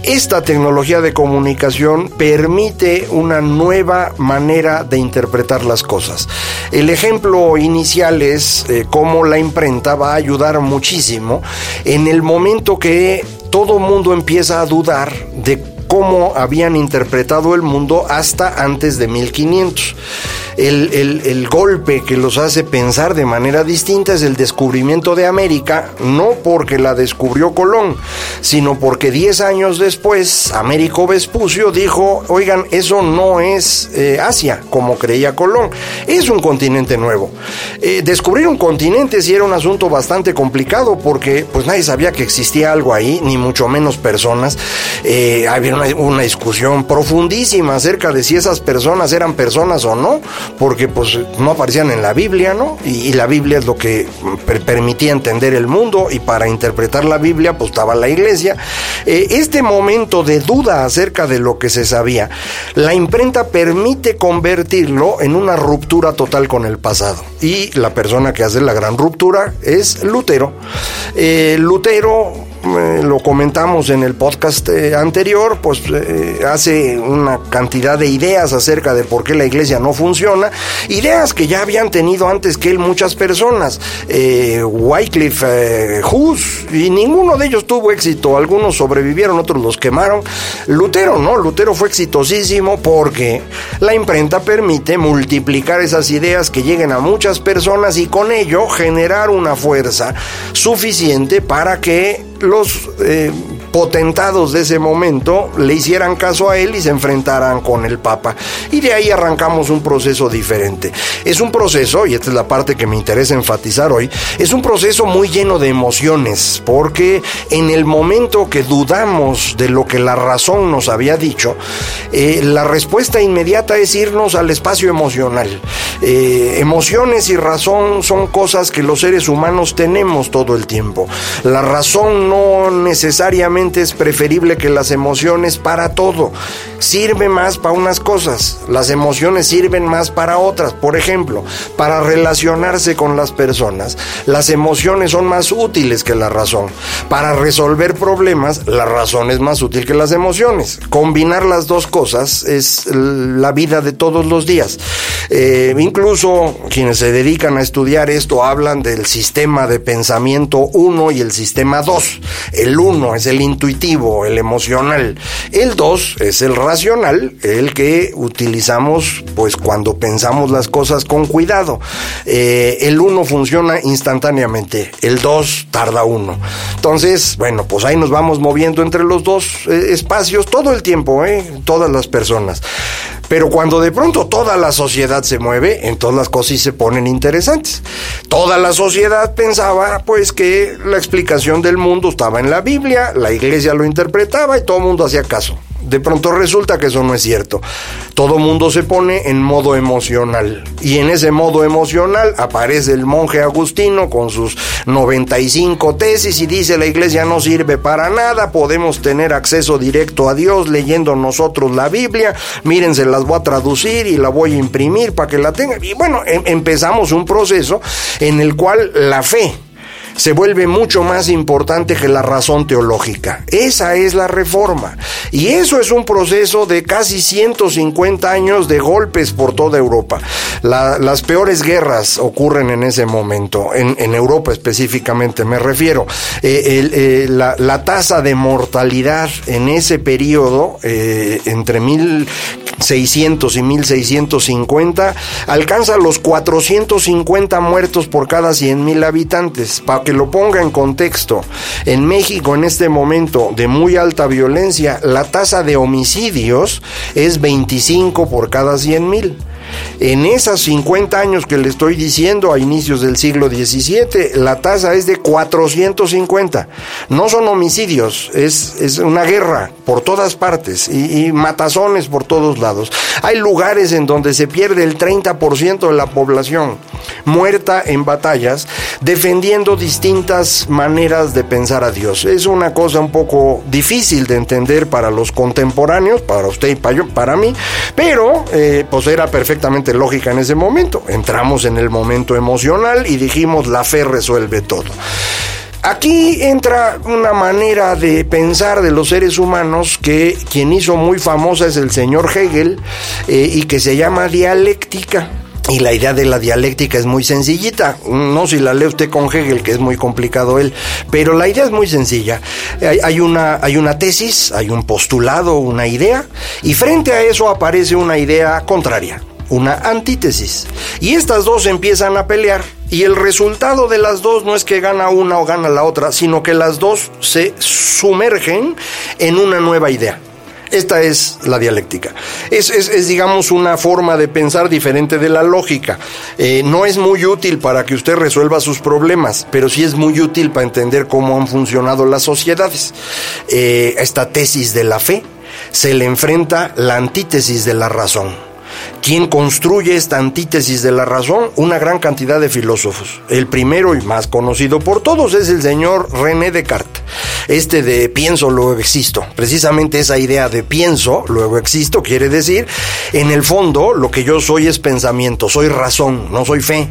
esta 0.02 0.41
tecnología 0.41 1.02
de 1.02 1.12
comunicación 1.12 2.08
permite 2.08 3.09
una 3.12 3.41
nueva 3.41 4.14
manera 4.18 4.85
de 4.85 4.99
interpretar 4.99 5.66
las 5.66 5.84
cosas. 5.84 6.29
El 6.72 6.90
ejemplo 6.90 7.58
inicial 7.58 8.22
es 8.22 8.66
eh, 8.70 8.85
cómo 8.90 9.26
la 9.26 9.38
imprenta 9.38 9.96
va 9.96 10.14
a 10.14 10.16
ayudar 10.16 10.61
muchísimo 10.61 11.41
en 11.84 12.08
el 12.08 12.22
momento 12.22 12.79
que 12.79 13.26
todo 13.49 13.79
mundo 13.79 14.14
empieza 14.14 14.61
a 14.61 14.66
dudar 14.66 15.11
de 15.34 15.74
cómo 15.87 16.34
habían 16.35 16.76
interpretado 16.76 17.55
el 17.55 17.61
mundo 17.61 18.05
hasta 18.09 18.64
antes 18.64 18.97
de 18.97 19.08
1500 19.08 19.96
el, 20.58 21.47
golpe 21.49 22.03
que 22.03 22.17
los 22.17 22.37
hace 22.37 22.64
pensar 22.64 23.14
de 23.14 23.26
manera 23.26 23.64
distinta 23.64 24.14
es 24.14 24.22
el 24.22 24.35
descubrimiento 24.35 25.16
de 25.16 25.26
América, 25.26 25.91
no 25.99 26.32
porque 26.43 26.79
la 26.79 26.96
descubrió 26.96 27.53
Colón, 27.53 27.96
sino 28.41 28.79
porque 28.79 29.11
10 29.11 29.41
años 29.41 29.79
después 29.79 30.52
Américo 30.53 31.08
Vespucio 31.08 31.72
dijo, 31.72 32.23
oigan, 32.28 32.66
eso 32.72 33.02
no 33.02 33.40
es 33.40 33.90
eh, 33.93 34.20
Asia, 34.20 34.61
como 34.70 34.97
creía 34.97 35.35
Colón, 35.35 35.70
es 36.08 36.29
un 36.29 36.40
continente 36.40 36.97
nuevo. 36.97 37.32
Eh, 37.82 38.02
descubrir 38.03 38.47
un 38.47 38.58
continente 38.58 39.22
sí 39.22 39.34
era 39.34 39.43
un 39.43 39.53
asunto 39.53 39.90
bastante 39.90 40.34
complicado 40.34 40.97
porque 40.97 41.46
pues 41.52 41.66
nadie 41.66 41.84
sabía 41.84 42.11
que 42.11 42.23
existía 42.23 42.72
algo 42.72 42.93
ahí, 42.93 43.20
ni 43.23 43.37
mucho 43.37 43.67
menos 43.67 43.97
personas. 43.97 44.58
Eh, 45.03 45.47
una, 45.95 46.22
discusión 46.23 46.85
profundísima 46.85 47.75
acerca 47.75 48.11
de 48.11 48.23
si 48.23 48.35
esas 48.35 48.59
personas 48.59 49.13
eran 49.13 49.33
personas 49.33 49.85
o 49.85 49.95
no, 49.95 50.22
porque 50.57 50.87
pues 50.87 51.19
no 51.37 51.51
aparecían 51.51 51.91
en 51.91 52.01
la 52.01 52.13
Biblia, 52.13 52.53
¿no? 52.53 52.77
Y, 52.83 53.13
la 53.13 53.27
Biblia 53.27 53.59
es 53.59 53.66
lo 53.66 53.77
que 53.77 54.07
permitía 54.66 55.11
entender 55.11 55.53
el 55.53 55.67
mundo 55.67 56.07
y 56.11 56.19
para 56.19 56.47
interpretar 56.47 57.05
la 57.05 57.17
Biblia 57.17 57.57
pues 57.57 57.69
estaba 57.69 57.95
la 57.95 58.09
iglesia. 58.09 58.57
Eh, 59.05 59.27
este 59.31 59.61
momento 59.61 60.23
de 60.23 60.39
duda 60.39 60.83
acerca 60.83 61.27
de 61.27 61.39
lo 61.39 61.57
que 61.57 61.69
se 61.69 61.85
sabía, 61.85 62.29
la 62.73 62.93
imprenta 62.93 63.47
permite 63.47 64.17
convertirlo 64.17 65.22
en 65.22 65.35
una 65.35 65.55
ruptura 65.55 66.13
total 66.13 66.47
con 66.47 66.66
el 66.66 66.77
pasado. 66.77 67.23
Y 67.41 67.72
la 67.77 67.93
persona 67.93 68.33
que 68.33 68.43
hace 68.43 68.61
la 68.61 68.73
gran 68.73 68.97
ruptura 68.97 69.53
es 69.61 70.03
Lutero. 70.03 70.53
Eh, 71.16 71.57
Lutero 71.59 72.33
eh, 72.66 73.02
lo 73.03 73.20
comentamos 73.20 73.91
en 73.91 74.02
el 74.02 74.16
podcast 74.16 74.70
eh, 74.70 74.96
anterior, 74.96 75.59
pues 75.62 75.84
eh, 75.88 76.40
hace 76.52 76.97
una 76.97 77.40
cantidad 77.50 77.97
de 77.97 78.08
ideas 78.08 78.53
acerca 78.53 78.96
de 78.96 79.03
por 79.03 79.23
qué 79.23 79.35
la 79.35 79.46
iglesia 79.46 79.79
no 79.79 79.94
funciona, 79.94 80.50
ideas 80.90 81.35
que 81.35 81.46
ya 81.46 81.62
habían 81.62 81.91
tenido 81.91 82.28
antes 82.28 82.58
que 82.58 82.72
él 82.72 82.79
muchas 82.79 83.16
personas, 83.16 83.79
Wycliffe, 84.64 86.02
Hus, 86.12 86.66
y 86.72 86.90
ninguno 86.90 87.38
de 87.38 87.46
ellos 87.46 87.67
tuvo 87.67 87.91
éxito, 87.91 88.35
algunos 88.35 88.76
sobrevivieron, 88.76 89.38
otros 89.38 89.61
los 89.61 89.78
quemaron, 89.78 90.22
Lutero 90.66 91.20
no, 91.20 91.38
Lutero 91.38 91.76
fue 91.76 91.88
exitosísimo 91.88 92.79
porque 92.79 93.44
la 93.79 93.94
imprenta 93.94 94.40
permite 94.40 94.97
multiplicar 94.97 95.82
esas 95.82 96.09
ideas 96.09 96.50
que 96.50 96.64
lleguen 96.64 96.91
a 96.91 97.00
muchas 97.00 97.40
personas 97.40 97.97
y 97.97 98.08
con 98.08 98.32
ello 98.32 98.68
generar 98.70 99.29
una 99.29 99.56
fuerza 99.56 100.16
suficiente 100.53 101.41
para 101.41 101.79
que 101.79 102.24
los 102.46 102.90
eh, 103.00 103.32
potentados 103.75 104.53
de 104.53 104.61
ese 104.61 104.79
momento 104.79 105.51
le 105.57 105.73
hicieran 105.73 106.16
caso 106.16 106.49
a 106.49 106.57
él 106.57 106.77
y 106.77 106.81
se 106.81 106.91
enfrentaran 106.91 107.59
con 107.59 107.83
el 107.83 107.99
Papa. 107.99 108.33
Y 108.72 108.79
de 108.79 108.93
ahí 108.93 109.11
arrancamos 109.11 109.69
un 109.69 109.83
proceso 109.83 110.29
diferente. 110.29 110.93
Es 111.25 111.41
un 111.41 111.51
proceso, 111.51 112.05
y 112.05 112.13
esta 112.13 112.29
es 112.29 112.35
la 112.35 112.47
parte 112.47 112.75
que 112.75 112.87
me 112.87 112.95
interesa 112.95 113.33
enfatizar 113.33 113.91
hoy, 113.91 114.09
es 114.39 114.53
un 114.53 114.61
proceso 114.61 115.05
muy 115.05 115.27
lleno 115.27 115.59
de 115.59 115.67
emociones, 115.67 116.63
porque 116.66 117.22
en 117.49 117.69
el 117.69 117.83
momento 117.83 118.49
que 118.49 118.63
dudamos 118.63 119.55
de 119.57 119.67
lo 119.67 119.85
que 119.85 119.99
la 119.99 120.16
razón 120.16 120.72
nos 120.72 120.87
había 120.87 121.17
dicho, 121.17 121.57
eh, 122.13 122.39
la 122.45 122.63
respuesta 122.63 123.22
inmediata 123.22 123.75
es 123.75 123.93
irnos 123.93 124.35
al 124.35 124.51
espacio 124.51 124.89
emocional. 124.89 125.49
Eh, 126.01 126.59
emociones 126.59 127.29
y 127.29 127.35
razón 127.35 128.03
son 128.03 128.27
cosas 128.27 128.72
que 128.72 128.83
los 128.83 129.01
seres 129.01 129.27
humanos 129.27 129.75
tenemos 129.75 130.31
todo 130.31 130.55
el 130.55 130.66
tiempo. 130.66 131.09
La 131.43 131.61
razón 131.61 132.29
no 132.29 132.72
necesariamente 132.72 133.65
es 133.73 133.94
preferible 133.94 134.58
que 134.58 134.70
las 134.70 134.91
emociones 134.91 135.58
para 135.58 135.96
todo. 135.96 136.32
Sirve 136.79 137.29
más 137.29 137.58
para 137.58 137.73
unas 137.73 138.00
cosas, 138.00 138.59
las 138.70 138.90
emociones 138.90 139.47
sirven 139.47 139.85
más 139.85 140.12
para 140.12 140.38
otras. 140.38 140.73
Por 140.73 140.96
ejemplo, 140.96 141.44
para 141.78 142.02
relacionarse 142.02 142.96
con 142.96 143.16
las 143.16 143.32
personas, 143.32 143.97
las 144.26 144.50
emociones 144.50 145.12
son 145.12 145.26
más 145.26 145.52
útiles 145.52 146.03
que 146.03 146.16
la 146.16 146.29
razón. 146.29 146.67
Para 147.09 147.34
resolver 147.34 147.96
problemas, 147.96 148.67
la 148.67 148.85
razón 148.85 149.32
es 149.32 149.40
más 149.40 149.62
útil 149.62 149.85
que 149.85 149.94
las 149.94 150.11
emociones. 150.11 150.79
Combinar 150.90 151.46
las 151.46 151.68
dos 151.68 151.88
cosas 151.88 152.44
es 152.44 152.85
la 152.88 153.52
vida 153.52 153.82
de 153.82 153.94
todos 153.94 154.26
los 154.26 154.46
días. 154.46 154.78
Eh, 155.29 155.73
incluso 155.78 156.56
quienes 156.70 157.00
se 157.00 157.11
dedican 157.11 157.58
a 157.58 157.61
estudiar 157.61 158.09
esto 158.09 158.44
hablan 158.44 158.84
del 158.84 159.06
sistema 159.06 159.68
de 159.68 159.79
pensamiento 159.79 160.59
1 160.59 161.11
y 161.11 161.22
el 161.22 161.32
sistema 161.32 161.82
2. 161.82 162.22
El 162.53 162.79
1 162.79 163.16
es 163.16 163.26
el 163.26 163.41
intuitivo, 163.55 164.25
el 164.25 164.37
emocional. 164.37 165.17
El 165.52 165.75
2 165.75 166.17
es 166.19 166.41
el 166.41 166.55
racional, 166.55 167.35
el 167.41 167.73
que 167.73 168.11
utilizamos 168.13 169.23
pues 169.34 169.55
cuando 169.55 169.97
pensamos 169.97 170.52
las 170.52 170.67
cosas 170.67 171.05
con 171.05 171.25
cuidado. 171.25 171.79
Eh, 172.25 172.79
el 172.81 172.99
1 172.99 173.23
funciona 173.23 173.79
instantáneamente, 173.81 174.91
el 175.02 175.22
2 175.22 175.67
tarda 175.72 176.03
uno. 176.03 176.37
Entonces, 176.75 177.37
bueno, 177.37 177.66
pues 177.66 177.85
ahí 177.85 177.96
nos 177.96 178.09
vamos 178.09 178.40
moviendo 178.40 178.81
entre 178.81 179.03
los 179.03 179.23
dos 179.23 179.46
eh, 179.67 179.87
espacios 179.91 180.46
todo 180.46 180.73
el 180.73 180.84
tiempo, 180.84 181.25
¿eh? 181.25 181.43
todas 181.63 181.90
las 181.90 182.08
personas. 182.08 182.61
Pero 183.27 183.49
cuando 183.49 183.79
de 183.79 183.91
pronto 183.91 184.27
toda 184.27 184.55
la 184.57 184.72
sociedad 184.72 185.23
se 185.23 185.39
mueve, 185.39 185.87
entonces 185.87 186.17
las 186.17 186.29
cosas 186.29 186.59
se 186.59 186.73
ponen 186.73 187.07
interesantes. 187.07 187.81
Toda 188.29 188.57
la 188.57 188.73
sociedad 188.73 189.33
pensaba 189.33 189.99
pues 190.05 190.31
que 190.31 190.77
la 190.85 190.97
explicación 190.97 191.61
del 191.61 191.77
mundo 191.77 192.09
estaba 192.09 192.39
en 192.39 192.49
la 192.49 192.61
Biblia, 192.61 193.13
la 193.16 193.31
iglesia 193.31 193.73
lo 193.73 193.85
interpretaba 193.85 194.57
y 194.57 194.63
todo 194.63 194.77
el 194.77 194.83
mundo 194.83 195.05
hacía 195.05 195.23
caso. 195.23 195.57
De 195.85 195.99
pronto 195.99 196.32
resulta 196.32 196.78
que 196.78 196.87
eso 196.87 197.03
no 197.03 197.14
es 197.14 197.22
cierto. 197.22 197.61
Todo 198.14 198.37
mundo 198.37 198.72
se 198.72 198.84
pone 198.84 199.29
en 199.29 199.41
modo 199.41 199.76
emocional. 199.76 200.64
Y 200.82 200.97
en 200.97 201.09
ese 201.09 201.32
modo 201.32 201.64
emocional 201.64 202.34
aparece 202.37 202.93
el 202.93 203.05
monje 203.05 203.41
Agustino 203.41 204.09
con 204.09 204.29
sus 204.29 204.58
95 204.85 205.96
tesis 205.96 206.40
y 206.41 206.47
dice 206.47 206.78
la 206.78 206.85
iglesia 206.85 207.26
no 207.26 207.40
sirve 207.40 207.78
para 207.78 208.09
nada, 208.09 208.52
podemos 208.52 209.02
tener 209.02 209.34
acceso 209.34 209.78
directo 209.78 210.29
a 210.29 210.35
Dios 210.35 210.70
leyendo 210.70 211.16
nosotros 211.16 211.76
la 211.76 211.90
Biblia. 211.90 212.35
Miren, 212.64 212.96
se 212.96 213.05
las 213.05 213.23
voy 213.23 213.40
a 213.40 213.43
traducir 213.43 214.08
y 214.08 214.17
la 214.17 214.29
voy 214.29 214.53
a 214.53 214.58
imprimir 214.58 215.14
para 215.14 215.28
que 215.28 215.37
la 215.37 215.53
tengan. 215.53 215.84
Y 215.84 215.93
bueno, 215.93 216.22
em, 216.26 216.41
empezamos 216.46 217.11
un 217.11 217.26
proceso 217.26 217.82
en 218.20 218.40
el 218.40 218.55
cual 218.55 218.91
la 218.93 219.23
fe 219.23 219.53
se 220.16 220.32
vuelve 220.32 220.67
mucho 220.67 221.03
más 221.03 221.29
importante 221.29 221.96
que 221.96 222.08
la 222.08 222.22
razón 222.22 222.67
teológica. 222.67 223.44
Esa 223.47 223.96
es 223.96 224.14
la 224.14 224.28
reforma. 224.28 224.97
Y 225.32 225.47
eso 225.47 225.79
es 225.79 225.91
un 225.91 226.06
proceso 226.06 226.66
de 226.66 226.84
casi 226.84 227.22
150 227.22 228.32
años 228.32 228.67
de 228.67 228.79
golpes 228.79 229.34
por 229.34 229.53
toda 229.53 229.78
Europa. 229.78 230.20
las 230.62 231.22
peores 231.22 231.62
guerras 231.62 232.17
ocurren 232.17 232.70
en 232.70 232.84
ese 232.84 233.06
momento, 233.06 233.72
en, 233.73 234.16
Europa 234.16 234.53
específicamente 234.53 235.44
me 235.44 235.59
refiero. 235.59 236.06
Eh, 236.41 236.90
eh, 236.94 237.26
la, 237.29 237.84
tasa 237.84 238.22
de 238.22 238.34
mortalidad 238.34 239.29
en 239.47 239.68
ese 239.70 240.00
periodo, 240.00 240.79
eh, 240.82 241.41
entre 241.46 241.79
1600 241.79 243.56
y 243.58 243.61
1650, 243.61 245.16
alcanza 245.47 245.97
los 245.97 246.20
450 246.20 247.59
muertos 247.59 248.08
por 248.08 248.28
cada 248.28 248.53
100 248.53 248.85
mil 248.85 249.03
habitantes 249.03 249.82
que 250.05 250.13
lo 250.13 250.31
ponga 250.31 250.61
en 250.61 250.72
contexto, 250.72 251.41
en 251.85 252.05
México 252.05 252.55
en 252.55 252.63
este 252.63 252.87
momento 252.87 253.52
de 253.53 253.67
muy 253.67 253.97
alta 253.97 254.28
violencia, 254.28 255.02
la 255.03 255.25
tasa 255.25 255.63
de 255.63 255.75
homicidios 255.75 256.81
es 257.15 257.41
25 257.41 258.29
por 258.29 258.50
cada 258.50 258.77
100 258.77 259.10
mil. 259.10 259.38
En 260.00 260.25
esos 260.25 260.62
50 260.62 261.20
años 261.20 261.46
que 261.46 261.58
le 261.58 261.70
estoy 261.70 261.96
diciendo, 261.96 262.53
a 262.53 262.60
inicios 262.60 263.01
del 263.01 263.18
siglo 263.18 263.50
XVII, 263.50 264.36
la 264.36 264.62
tasa 264.62 264.94
es 264.94 265.06
de 265.06 265.18
450. 265.18 266.68
No 267.10 267.30
son 267.30 267.48
homicidios, 267.48 268.30
es, 268.34 268.75
es 268.82 269.00
una 269.00 269.24
guerra 269.24 269.72
por 269.86 270.01
todas 270.01 270.36
partes 270.36 270.88
y, 270.88 271.32
matazones 271.32 272.08
por 272.08 272.24
todos 272.24 272.60
lados. 272.60 272.91
Hay 273.22 273.38
lugares 273.38 273.91
en 273.91 274.06
donde 274.06 274.34
se 274.34 274.48
pierde 274.48 274.84
el 274.84 274.98
30% 274.98 275.88
de 275.88 275.94
la 275.94 276.08
población 276.08 276.77
muerta 277.25 277.82
en 277.86 278.06
batallas, 278.06 278.68
defendiendo 279.02 279.75
distintas 279.75 280.70
maneras 280.70 281.34
de 281.34 281.44
pensar 281.44 281.84
a 281.84 281.92
Dios. 281.92 282.25
Es 282.25 282.46
una 282.46 282.74
cosa 282.74 283.00
un 283.00 283.12
poco 283.12 283.64
difícil 283.68 284.28
de 284.28 284.36
entender 284.36 284.88
para 284.88 285.12
los 285.12 285.32
contemporáneos, 285.32 286.22
para 286.22 286.48
usted 286.48 286.70
y 286.70 286.75
para, 286.75 286.96
yo, 286.96 287.08
para 287.08 287.36
mí, 287.36 287.54
pero 287.96 288.46
eh, 288.52 288.86
pues 288.90 289.08
era 289.08 289.28
perfectamente 289.28 289.94
lógica 289.94 290.32
en 290.32 290.40
ese 290.40 290.56
momento. 290.56 291.04
Entramos 291.08 291.66
en 291.66 291.78
el 291.78 291.90
momento 291.90 292.36
emocional 292.36 293.06
y 293.08 293.18
dijimos 293.18 293.68
la 293.68 293.84
fe 293.84 294.04
resuelve 294.04 294.62
todo. 294.62 294.92
Aquí 295.86 296.42
entra 296.42 296.98
una 297.06 297.32
manera 297.32 297.96
de 297.96 298.25
pensar 298.25 298.82
de 298.82 298.90
los 298.90 299.10
seres 299.10 299.38
humanos 299.38 300.00
que 300.02 300.36
quien 300.50 300.74
hizo 300.74 300.96
muy 300.96 301.20
famosa 301.20 301.68
es 301.68 301.78
el 301.78 301.92
señor 301.92 302.28
Hegel 302.36 302.80
eh, 303.28 303.50
y 303.54 303.64
que 303.64 303.80
se 303.80 303.96
llama 303.96 304.28
dialéctica. 304.28 305.30
Y 305.67 305.79
la 305.79 305.93
idea 305.93 306.13
de 306.13 306.25
la 306.25 306.38
dialéctica 306.38 306.98
es 307.00 307.07
muy 307.07 307.24
sencillita. 307.24 307.98
No 308.07 308.45
si 308.45 308.60
la 308.60 308.74
lee 308.74 308.86
usted 308.86 309.10
con 309.10 309.25
Hegel, 309.25 309.63
que 309.63 309.72
es 309.72 309.79
muy 309.79 309.98
complicado 309.98 310.60
él, 310.60 310.74
pero 311.10 311.34
la 311.34 311.48
idea 311.48 311.63
es 311.65 311.72
muy 311.72 311.88
sencilla. 311.88 312.39
Hay, 313.03 313.19
una, 313.19 313.60
hay 313.62 313.77
una 313.77 313.98
tesis, 313.98 314.51
hay 314.51 314.69
un 314.69 314.84
postulado, 314.84 315.57
una 315.57 315.88
idea, 315.88 316.25
y 316.62 316.75
frente 316.75 317.13
a 317.13 317.24
eso 317.24 317.50
aparece 317.50 317.95
una 317.95 318.17
idea 318.17 318.62
contraria 318.62 319.22
una 319.50 319.75
antítesis. 319.75 320.65
Y 321.00 321.13
estas 321.13 321.45
dos 321.45 321.65
empiezan 321.65 322.17
a 322.17 322.27
pelear. 322.27 322.63
Y 322.89 323.03
el 323.03 323.15
resultado 323.15 323.88
de 323.88 323.98
las 323.98 324.22
dos 324.22 324.43
no 324.43 324.55
es 324.55 324.63
que 324.63 324.79
gana 324.79 325.10
una 325.10 325.39
o 325.39 325.45
gana 325.45 325.69
la 325.69 325.84
otra, 325.84 326.12
sino 326.12 326.41
que 326.43 326.53
las 326.53 326.79
dos 326.79 327.12
se 327.19 327.53
sumergen 327.60 328.75
en 329.19 329.38
una 329.38 329.60
nueva 329.60 329.91
idea. 329.91 330.19
Esta 330.72 331.01
es 331.01 331.39
la 331.43 331.60
dialéctica. 331.60 332.13
Es, 332.50 333.07
digamos, 333.07 333.51
una 333.51 333.77
forma 333.77 334.17
de 334.17 334.27
pensar 334.27 334.69
diferente 334.69 335.17
de 335.17 335.29
la 335.29 335.43
lógica. 335.43 336.00
Eh, 336.38 336.63
no 336.65 336.86
es 336.86 336.98
muy 336.98 337.25
útil 337.25 337.60
para 337.60 337.86
que 337.86 337.95
usted 337.95 338.15
resuelva 338.15 338.60
sus 338.60 338.79
problemas, 338.79 339.48
pero 339.51 339.69
sí 339.69 339.84
es 339.84 339.93
muy 339.93 340.19
útil 340.19 340.51
para 340.51 340.65
entender 340.65 341.07
cómo 341.07 341.39
han 341.39 341.48
funcionado 341.48 342.05
las 342.05 342.24
sociedades. 342.24 342.93
Eh, 343.50 343.95
esta 344.00 344.29
tesis 344.29 344.74
de 344.74 344.84
la 344.84 345.00
fe 345.00 345.24
se 345.72 345.93
le 345.93 346.05
enfrenta 346.05 346.74
la 346.75 346.98
antítesis 346.98 347.65
de 347.65 347.74
la 347.74 347.89
razón. 347.89 348.55
¿Quién 349.01 349.27
construye 349.27 349.96
esta 349.96 350.18
antítesis 350.18 350.82
de 350.82 350.92
la 350.92 351.06
razón? 351.06 351.51
Una 351.56 351.77
gran 351.77 352.00
cantidad 352.00 352.39
de 352.39 352.50
filósofos. 352.50 353.22
El 353.30 353.48
primero 353.48 353.96
y 353.96 354.01
más 354.01 354.27
conocido 354.27 354.80
por 354.80 355.01
todos 355.01 355.34
es 355.34 355.50
el 355.50 355.62
señor 355.62 356.12
René 356.12 356.51
Descartes. 356.51 357.04
Este 357.48 357.84
de 357.84 358.10
pienso, 358.10 358.50
luego 358.50 358.77
existo. 358.80 359.24
Precisamente 359.36 360.00
esa 360.00 360.18
idea 360.18 360.50
de 360.50 360.63
pienso, 360.63 361.24
luego 361.27 361.58
existo, 361.58 362.01
quiere 362.01 362.30
decir, 362.30 362.65
en 363.13 363.30
el 363.30 363.44
fondo, 363.44 363.94
lo 363.94 364.10
que 364.10 364.24
yo 364.24 364.42
soy 364.42 364.68
es 364.68 364.80
pensamiento, 364.80 365.50
soy 365.50 365.68
razón, 365.68 366.32
no 366.32 366.44
soy 366.44 366.62
fe. 366.62 366.88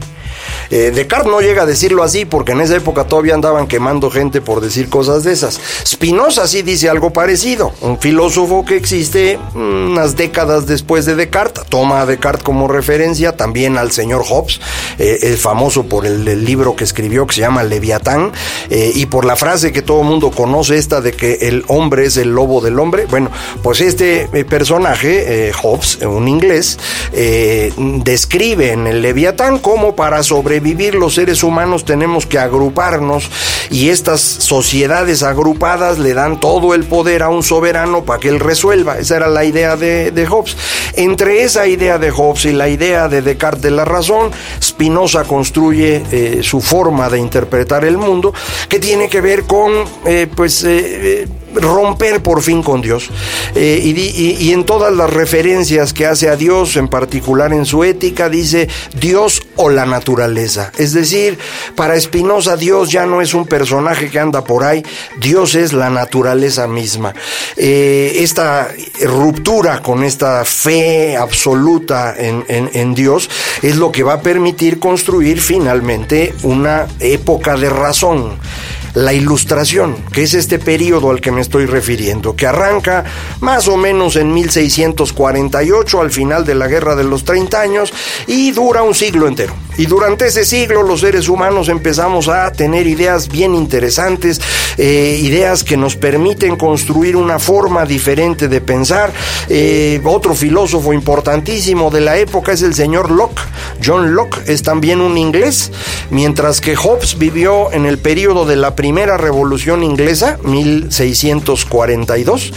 Eh, 0.71 0.92
Descartes 0.94 1.30
no 1.30 1.40
llega 1.40 1.62
a 1.62 1.66
decirlo 1.66 2.02
así 2.02 2.25
porque 2.25 2.52
en 2.52 2.61
esa 2.61 2.76
época 2.76 3.04
todavía 3.04 3.35
andaban 3.35 3.66
quemando 3.66 4.11
gente 4.11 4.40
por 4.40 4.61
decir 4.61 4.88
cosas 4.88 5.25
de 5.25 5.33
esas. 5.33 5.61
Spinoza 5.87 6.47
sí 6.47 6.62
dice 6.62 6.88
algo 6.88 7.11
parecido, 7.11 7.73
un 7.80 7.99
filósofo 7.99 8.64
que 8.64 8.76
existe 8.76 9.38
unas 9.54 10.16
décadas 10.16 10.66
después 10.66 11.06
de 11.06 11.14
Descartes, 11.14 11.64
toma 11.68 12.00
a 12.00 12.06
Descartes 12.06 12.44
como 12.44 12.68
referencia, 12.68 13.37
también 13.37 13.78
al 13.78 13.92
señor 13.92 14.25
Hobbes, 14.25 14.61
eh, 14.99 15.18
es 15.23 15.40
famoso 15.40 15.85
por 15.85 16.06
el, 16.06 16.25
libro 16.44 16.76
que 16.76 16.85
escribió 16.85 17.26
que 17.26 17.35
se 17.35 17.40
llama 17.40 17.62
Leviatán, 17.62 18.33
eh, 18.71 18.92
y 18.94 19.06
por 19.06 19.25
la 19.25 19.37
frase 19.37 19.73
que 19.73 19.83
todo 19.83 20.00
el 20.00 20.06
mundo 20.06 20.30
conoce, 20.30 20.76
esta 20.76 21.00
de 21.00 21.12
que 21.12 21.35
el 21.42 21.64
hombre 21.68 22.06
es 22.06 22.16
el 22.16 22.30
lobo 22.30 22.61
del 22.61 22.78
hombre. 22.78 23.06
Bueno, 23.06 23.30
pues 23.62 23.80
este 23.80 24.26
personaje, 24.44 25.52
Hobbes, 25.62 25.99
un 26.02 26.28
inglés, 26.28 26.78
describe 27.12 28.73
en 28.73 28.87
el 28.87 29.02
Leviatán 29.02 29.59
como 29.59 29.94
para 29.94 30.23
sobrevivir 30.54 30.94
los 30.94 31.14
seres 31.14 31.42
humanos 31.42 31.84
tenemos 31.84 32.26
que 32.26 32.38
agruparnos 32.38 33.28
y 33.70 33.88
estas 33.88 34.20
sociedades 34.20 35.25
agrupadas 35.25 35.99
le 35.99 36.14
dan 36.14 36.38
todo 36.38 36.75
el 36.75 36.84
poder 36.84 37.25
a 37.25 37.28
un 37.28 37.42
soberano 37.42 38.04
para 38.04 38.20
que 38.20 38.28
él 38.28 38.38
resuelva. 38.38 38.99
Esa 38.99 39.16
era 39.16 39.26
la 39.26 39.44
idea 39.44 39.75
de, 39.76 40.26
Hobbes. 40.30 40.56
Entre 40.94 41.42
esa 41.42 41.66
idea 41.66 41.99
de 41.99 42.12
Hobbes 42.12 42.44
y 42.44 42.52
la 42.52 42.68
idea 42.68 43.08
de 43.08 43.20
Descartes 43.20 43.62
de 43.62 43.73
la 43.73 43.84
razón, 43.84 44.30
Spinoza 44.62 45.25
construye 45.25 46.04
eh, 46.12 46.40
su 46.44 46.61
forma 46.61 47.11
de 47.11 47.18
interpretar 47.18 47.84
el 47.84 47.99
mundo 47.99 48.32
que 48.68 48.78
tiene 48.78 49.08
que 49.08 49.20
ver 49.20 49.44
con 49.44 49.73
eh, 50.06 50.28
pues 50.37 50.62
eh, 50.62 51.26
romper 51.54 52.23
por 52.23 52.42
fin 52.42 52.62
con 52.62 52.80
Dios. 52.80 53.11
Eh, 53.54 53.80
y, 53.84 54.52
en 54.52 54.64
todas 54.64 54.92
las 54.92 55.11
referencias 55.11 55.92
que 55.92 56.06
hace 56.06 56.28
a 56.28 56.37
Dios, 56.37 56.76
en 56.76 56.88
particular 56.88 57.52
en 57.52 57.64
su 57.64 57.84
ética, 57.84 58.28
dice 58.28 58.68
Dios 58.99 59.42
o 59.56 59.70
la 59.70 59.87
naturaleza. 59.87 60.73
Es 60.78 60.92
decir, 60.92 61.38
para 61.75 61.99
Spinoza 62.00 62.56
Dios 62.56 62.90
ya 62.90 63.06
no 63.06 63.20
es 63.20 63.34
un 63.34 63.46
personaje 63.46 64.11
que 64.11 64.18
anda 64.18 64.44
por 64.44 64.64
ahí, 64.64 64.84
Dios 65.20 65.54
es 65.54 65.73
la 65.73 65.90
naturaleza 65.90 66.66
misma. 66.66 67.14
Eh, 67.56 68.16
esta 68.20 68.68
ruptura 69.02 69.82
con 69.82 70.04
esta 70.04 70.44
fe 70.44 71.16
absoluta 71.16 72.14
en, 72.16 72.44
en 72.49 72.94
Dios 72.94 73.28
es 73.62 73.76
lo 73.76 73.92
que 73.92 74.02
va 74.02 74.14
a 74.14 74.20
permitir 74.20 74.78
construir 74.78 75.40
finalmente 75.40 76.34
una 76.42 76.87
época 77.00 77.56
de 77.56 77.70
razón 77.70 78.38
la 78.94 79.12
Ilustración, 79.12 79.96
que 80.12 80.22
es 80.22 80.34
este 80.34 80.58
periodo 80.58 81.10
al 81.10 81.20
que 81.20 81.32
me 81.32 81.40
estoy 81.40 81.66
refiriendo, 81.66 82.36
que 82.36 82.46
arranca 82.46 83.04
más 83.40 83.68
o 83.68 83.76
menos 83.76 84.16
en 84.16 84.32
1648, 84.32 86.00
al 86.00 86.10
final 86.10 86.44
de 86.44 86.54
la 86.54 86.68
Guerra 86.68 86.94
de 86.94 87.04
los 87.04 87.24
30 87.24 87.60
años, 87.60 87.92
y 88.26 88.52
dura 88.52 88.82
un 88.82 88.94
siglo 88.94 89.26
entero. 89.26 89.54
Y 89.76 89.86
durante 89.86 90.26
ese 90.26 90.44
siglo 90.44 90.82
los 90.82 91.00
seres 91.00 91.28
humanos 91.28 91.68
empezamos 91.68 92.28
a 92.28 92.50
tener 92.52 92.86
ideas 92.86 93.28
bien 93.28 93.54
interesantes, 93.54 94.40
eh, 94.76 95.18
ideas 95.20 95.64
que 95.64 95.76
nos 95.76 95.96
permiten 95.96 96.56
construir 96.56 97.16
una 97.16 97.38
forma 97.38 97.84
diferente 97.84 98.48
de 98.48 98.60
pensar. 98.60 99.12
Eh, 99.48 100.00
otro 100.04 100.34
filósofo 100.34 100.92
importantísimo 100.92 101.90
de 101.90 102.00
la 102.00 102.16
época 102.18 102.52
es 102.52 102.62
el 102.62 102.74
señor 102.74 103.10
Locke. 103.10 103.40
John 103.84 104.14
Locke 104.14 104.42
es 104.46 104.62
también 104.62 105.00
un 105.00 105.18
inglés, 105.18 105.72
mientras 106.10 106.60
que 106.60 106.76
Hobbes 106.76 107.18
vivió 107.18 107.72
en 107.72 107.86
el 107.86 107.98
periodo 107.98 108.46
de 108.46 108.56
la 108.56 108.76
primera 108.76 109.16
revolución 109.16 109.82
inglesa, 109.82 110.38
1642. 110.44 112.52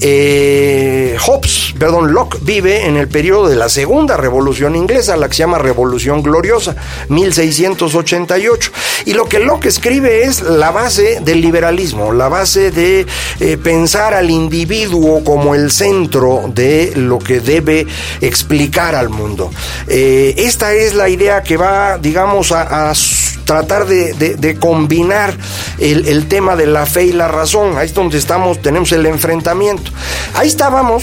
Eh, 0.00 1.16
Hobbes, 1.20 1.61
perdón, 1.82 2.12
Locke 2.12 2.38
vive 2.42 2.86
en 2.86 2.96
el 2.96 3.08
periodo 3.08 3.48
de 3.48 3.56
la 3.56 3.68
segunda 3.68 4.16
revolución 4.16 4.76
inglesa, 4.76 5.16
la 5.16 5.28
que 5.28 5.34
se 5.34 5.40
llama 5.40 5.58
Revolución 5.58 6.22
Gloriosa, 6.22 6.76
1688. 7.08 8.70
Y 9.06 9.14
lo 9.14 9.24
que 9.24 9.40
Locke 9.40 9.66
escribe 9.66 10.22
es 10.22 10.42
la 10.42 10.70
base 10.70 11.18
del 11.22 11.40
liberalismo, 11.40 12.12
la 12.12 12.28
base 12.28 12.70
de 12.70 13.04
eh, 13.40 13.56
pensar 13.56 14.14
al 14.14 14.30
individuo 14.30 15.24
como 15.24 15.56
el 15.56 15.72
centro 15.72 16.44
de 16.54 16.92
lo 16.94 17.18
que 17.18 17.40
debe 17.40 17.84
explicar 18.20 18.94
al 18.94 19.08
mundo. 19.08 19.50
Eh, 19.88 20.34
esta 20.36 20.74
es 20.74 20.94
la 20.94 21.08
idea 21.08 21.42
que 21.42 21.56
va, 21.56 21.98
digamos, 21.98 22.52
a, 22.52 22.92
tratar 23.44 23.86
de 23.86 24.56
combinar 24.60 25.36
el, 25.80 26.28
tema 26.28 26.54
de 26.54 26.66
la 26.68 26.86
fe 26.86 27.06
y 27.06 27.12
la 27.12 27.26
razón. 27.26 27.76
Ahí 27.76 27.86
es 27.86 27.94
donde 27.94 28.18
estamos, 28.18 28.62
tenemos 28.62 28.92
el 28.92 29.04
enfrentamiento. 29.04 29.90
Ahí 30.34 30.46
estábamos 30.46 31.02